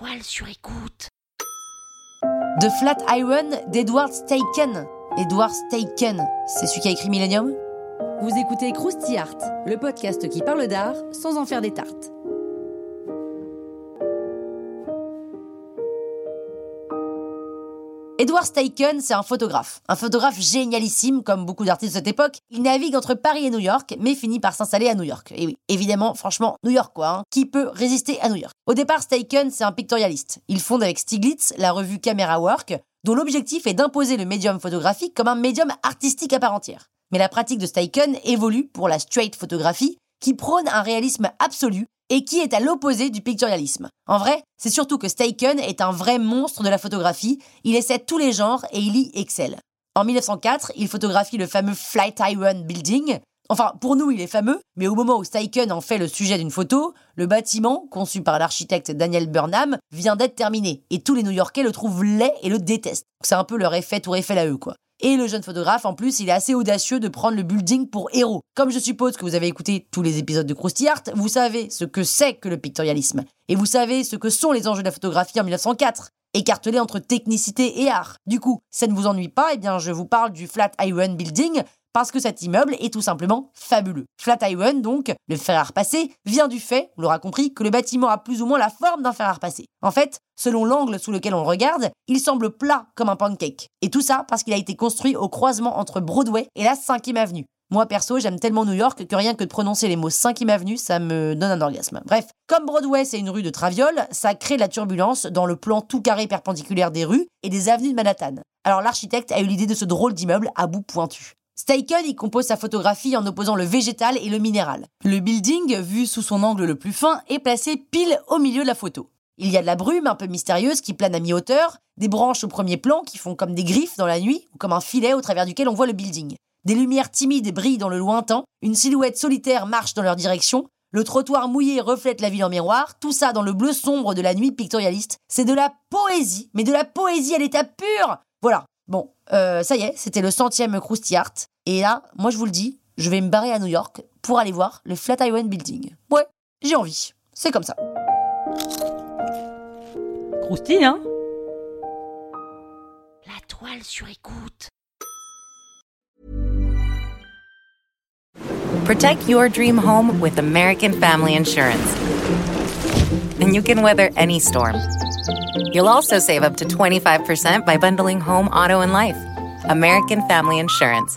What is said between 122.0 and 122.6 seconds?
branches au